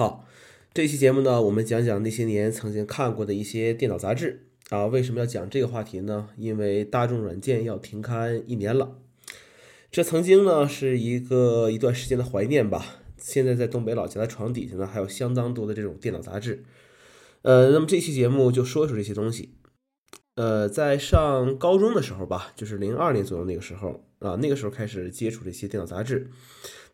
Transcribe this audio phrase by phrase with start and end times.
[0.00, 0.24] 好，
[0.72, 4.86] 这期节目呢，我们讲讲那些年曾经看过的一些电脑杂志啊。
[4.86, 6.30] 为什么要讲这个话题呢？
[6.38, 8.96] 因为大众软件要停刊一年了，
[9.90, 13.02] 这曾经呢是一个一段时间的怀念吧。
[13.18, 16.64] 现在在东北老家的床底下呢，还有相当多的这种电脑杂志。
[17.42, 19.56] 呃，那么这期节目就说说这些东西。
[20.36, 26.30] 呃，在上高中的时候吧，就是零二年左右那个时候啊，那个时候开始接触这些电脑杂志。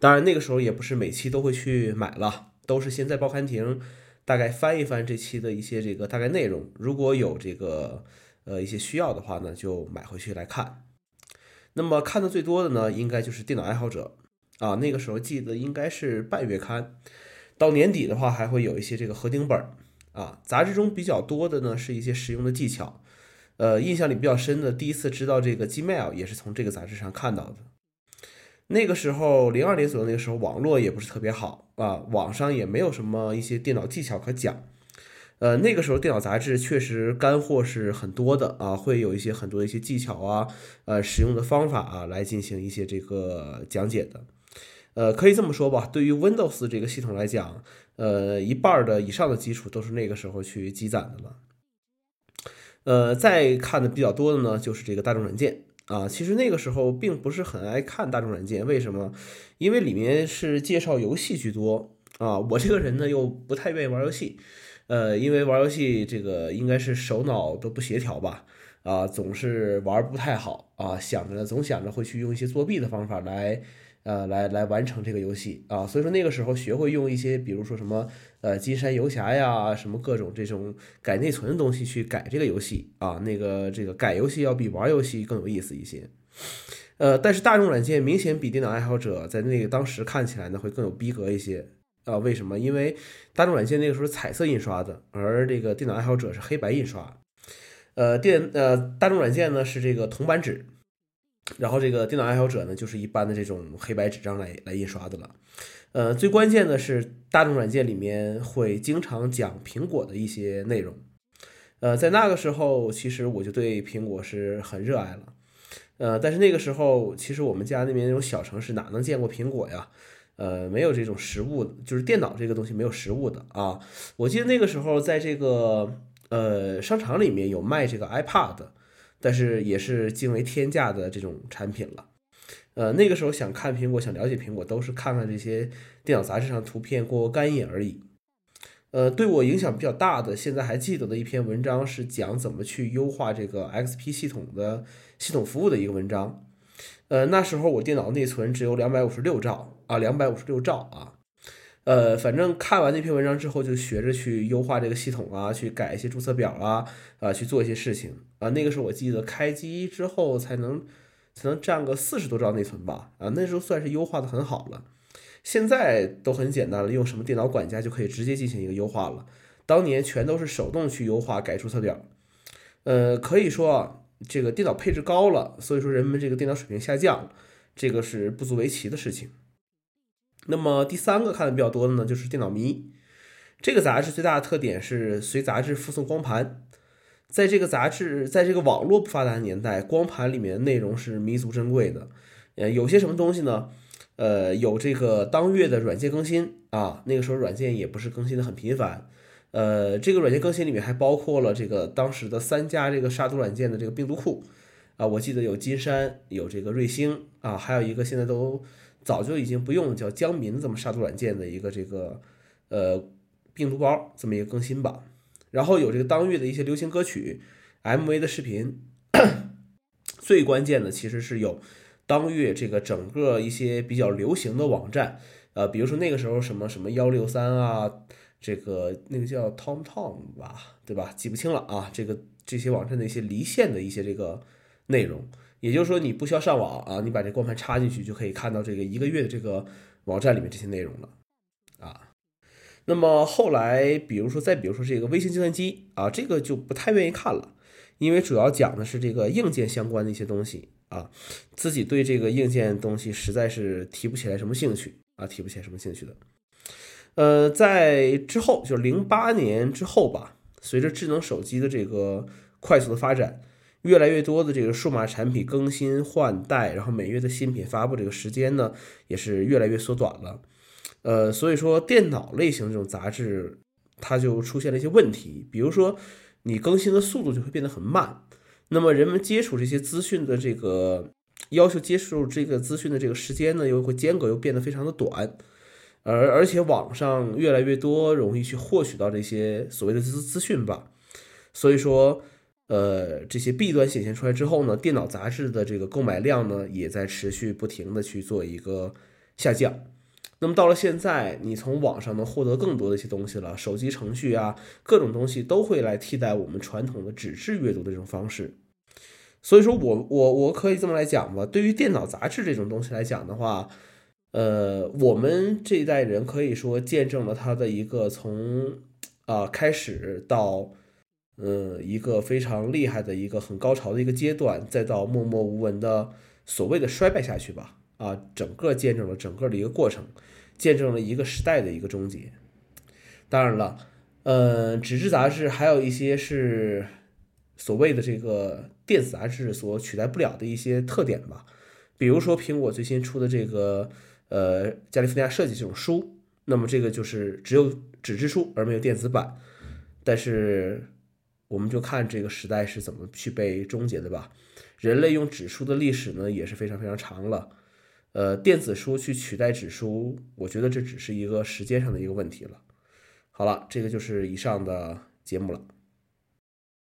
[0.00, 2.48] 当然，那个时候也不是每期都会去买了。
[2.66, 3.80] 都是先在报刊亭
[4.24, 8.04] 大概翻一翻这期的一些这个大概内容，如果有这个
[8.44, 10.82] 呃一些需要的话呢，就买回去来看。
[11.74, 14.16] 那么看的最多的呢，应该就是电脑爱好者
[14.58, 14.76] 啊。
[14.76, 16.96] 那个时候记得应该是半月刊，
[17.56, 19.56] 到年底的话还会有一些这个合订本
[20.12, 20.40] 啊。
[20.42, 23.02] 杂志中比较多的呢是一些实用的技巧，
[23.58, 27.56] 呃，印象里比较深的，第一次知道这个 Gmail 也是从这个杂志上看到的。
[28.68, 34.64] 那个时候，零二年左右，那个时候网络也不是特别好啊，网上也没有什么一些电脑技巧可讲。
[35.38, 40.48] 呃，那个时候电脑杂志确实干货是很多的啊，会有一些很多的一些技巧啊，
[40.86, 44.24] 呃，使用的方法啊，来进行一些这个讲解的。
[44.94, 47.62] 呃，可以这么说吧，对于 Windows 这个系统来讲，
[47.96, 51.36] 呃，一半的以上的基础都是那个时候去积攒的了。
[52.84, 55.64] 呃，再看的比较多的呢，就是这个大众软件。
[55.86, 59.12] 啊，其实那个时候并不是很爱看大众软件，为什么？
[59.58, 62.38] 因为里面是介绍游戏居多啊。
[62.38, 64.36] 我这个人呢又不太愿意玩游戏，
[64.88, 68.44] 呃，因为玩游戏这个应该是手脑都不协调吧，
[68.82, 73.62] 啊，总是玩不太好啊，想着总想着会去用一些作弊的方法来。
[74.06, 78.06] 呃，来来完成这个游戏啊，所以说那个时候学会用一些，比如说什么
[78.40, 86.08] 呃金山游侠呀，什么各种这种改内存的东西去改这个游戏啊，那个这个改游戏要比玩游戏更有意思一些。
[86.98, 91.66] 呃，但是大众软件明显比电脑爱好者在那个当时看起来呢会更有逼格一些
[92.04, 92.16] 啊？
[92.18, 92.60] 为什么？
[92.60, 92.96] 因为
[93.34, 97.18] 大众软件那个时候彩色印刷的，而这个电脑爱好者是黑白印刷。
[97.94, 100.64] 呃，电呃大众软件呢是这个铜版纸。
[101.58, 105.30] 然后这个电脑爱好者呢，就是一般的这种黑白纸张来来印刷的了。
[105.92, 110.94] 呃，最关键的是大众软件里面会经常讲苹果的一些内容。
[111.80, 115.32] 呃，在那个时候，其实我就对苹果是很热爱了。
[115.98, 119.88] 呃，但是那个时候，其实我们家那边那种小城市哪能见过苹果呀？
[120.36, 123.78] 呃，没有这种实物，就是电脑这个东西没有实物的啊。
[124.16, 128.66] 我记得那个时候在这个呃商场里面有卖这个 iPad。
[129.20, 132.10] 但是也是惊为天价的这种产品了，
[132.74, 135.70] 呃，那个时候想看苹果，想了解苹果，都是看看这些
[136.04, 138.00] 电脑杂志上图片过过干瘾而已。
[138.92, 144.84] 呃，对我影响比较大的，现在还记得的一篇文章是讲怎么去优化这个 XP 系统的
[145.18, 146.44] 系统服务的一个文章。
[147.08, 151.15] 呃，那时候我电脑内存只有两百五十六兆啊，两百五十六兆啊。
[151.86, 156.84] 呃，反正看完那篇文章之后，就学着去优化这个系统啊，去改一些注册表啊，
[157.20, 158.48] 啊，去做一些事情啊。
[158.48, 160.84] 那个时候我记得开机之后才能
[161.32, 164.82] 才能占个四十多兆内存吧，啊，那时候算是优化的很好了。
[165.44, 169.24] 现在都很简单了，用什么电脑管家就可以直接进行一个优化了。
[169.64, 172.04] 当年全都是手动去优化改注册表，
[172.82, 177.30] 呃，可以说啊，这个电脑配置高了，所以说人们这个电脑水平下降，
[177.76, 179.30] 这个是不足为奇的事情。
[180.46, 182.72] 那么第三个看的比较多的呢，就是《电脑迷》
[183.60, 186.62] 这个杂志最大的特点是随杂志附送光盘。
[187.28, 192.08] 在这个杂志，在这个网络不发达的年代，光盘里面的内容是弥足珍贵的。
[192.54, 193.70] 呃，有些什么东西呢？
[194.14, 199.08] 呃，有这个当月的软件更新啊，那个时候软件也不是更新的很频繁。
[199.50, 204.44] 呃，这个软件更新里面还包括了这个当时的三家这个杀毒软件的这个病毒库
[204.96, 208.62] 啊，我记得有金山，有这个瑞星啊，还有一个现在都。
[209.06, 212.20] 早就已经不用叫江民这么杀毒软件的一个这个
[212.70, 213.08] 呃
[213.54, 215.04] 病毒包这么一个更新吧，
[215.52, 217.40] 然后有这个当月的一些流行歌曲、
[217.84, 218.82] MV 的视频，
[220.18, 221.60] 最关键的其实是有
[222.04, 225.20] 当月这个整个一些比较流行的网站，
[225.54, 227.90] 呃，比如说那个时候什么什么幺六三啊，
[228.40, 231.14] 这个那个叫 Tom Tom 吧，对吧？
[231.16, 234.42] 记不清了啊，这个这些网站的一些离线的一些这个
[234.86, 235.26] 内容。
[235.60, 239.64] 也就是说，你不需要上网啊，你把这光盘插进去就可以看到这个一个月的这个
[240.04, 241.08] 网站里面这些内容了
[241.80, 242.12] 啊。
[242.84, 247.54] 那么后来，比如说再比如说这个微型计算机啊，这个就不太愿意看了，
[247.98, 251.10] 因为主要讲的是这个硬件相关的一些东西啊，
[251.56, 256.14] 自己对这个硬件东西实在是提不起来什么兴趣啊，提不起来什么兴趣的。
[257.14, 262.26] 呃，在之后就是零八年之后吧，随着智能手机的这个
[262.60, 263.40] 快速的发展。
[263.86, 268.72] 越来越多的这个数码产品更新换代，然后每月的新品发布这个时间呢，
[269.08, 270.42] 也是越来越缩短了。
[271.02, 273.60] 呃，所以说电脑类型这种杂志，
[274.00, 275.96] 它就出现了一些问题，比如说
[276.42, 278.22] 你更新的速度就会变得很慢，
[278.68, 281.12] 那么人们接触这些资讯的这个
[281.50, 285.36] 要求接触这个资讯的这个时间呢，又会间隔又变得非常的短，
[286.02, 290.90] 而而且网上越来越多容易去获取到这些所谓的资资讯吧，
[291.52, 292.22] 所以说。
[292.68, 298.92] 呃，这些弊端显现出来之后呢，电脑杂志的这个购买量呢，也在持续不停的去做一个
[299.36, 299.84] 下降。
[300.40, 308.56] 那么到了现在，你从网上能获得更多的一些东西了，手机程序啊，各种东西都会来替代我们传统的纸质阅读的这种方式。
[309.40, 313.68] 所以说我我我可以这么来讲吧，对于电脑杂志这种东西来讲的话，
[314.32, 318.78] 呃，我们这一代人可以说见证了它的一个从
[319.26, 320.72] 啊开始到。
[321.38, 326.12] 嗯，一个非常厉害的一个很高潮的一个阶段，再到默默无闻的
[326.46, 327.76] 所谓的衰败下去吧。
[327.98, 330.04] 啊，整个见证了整个的一个过程，
[330.56, 332.32] 见证了一个时代的一个终结。
[333.28, 333.78] 当然了，
[334.22, 336.86] 呃，纸质杂志还有一些是
[337.56, 341.44] 所谓的这个电子杂志所取代不了的一些特点吧。
[341.98, 343.90] 比如说苹果最新出的这个
[344.28, 347.72] 呃加利福尼亚设计这种书，那么这个就是只有
[348.02, 349.36] 纸质书而没有电子版，
[350.02, 350.88] 但是。
[351.48, 354.32] 我们就看这个时代是怎么去被终结的吧。
[354.78, 357.50] 人类用纸书的历史呢也是非常非常长了，
[358.12, 362.60] 呃，电子书去取代纸书，我觉得这只是一个时间上的一个问题了。
[363.30, 365.62] 好了，这个就是以上的节目了。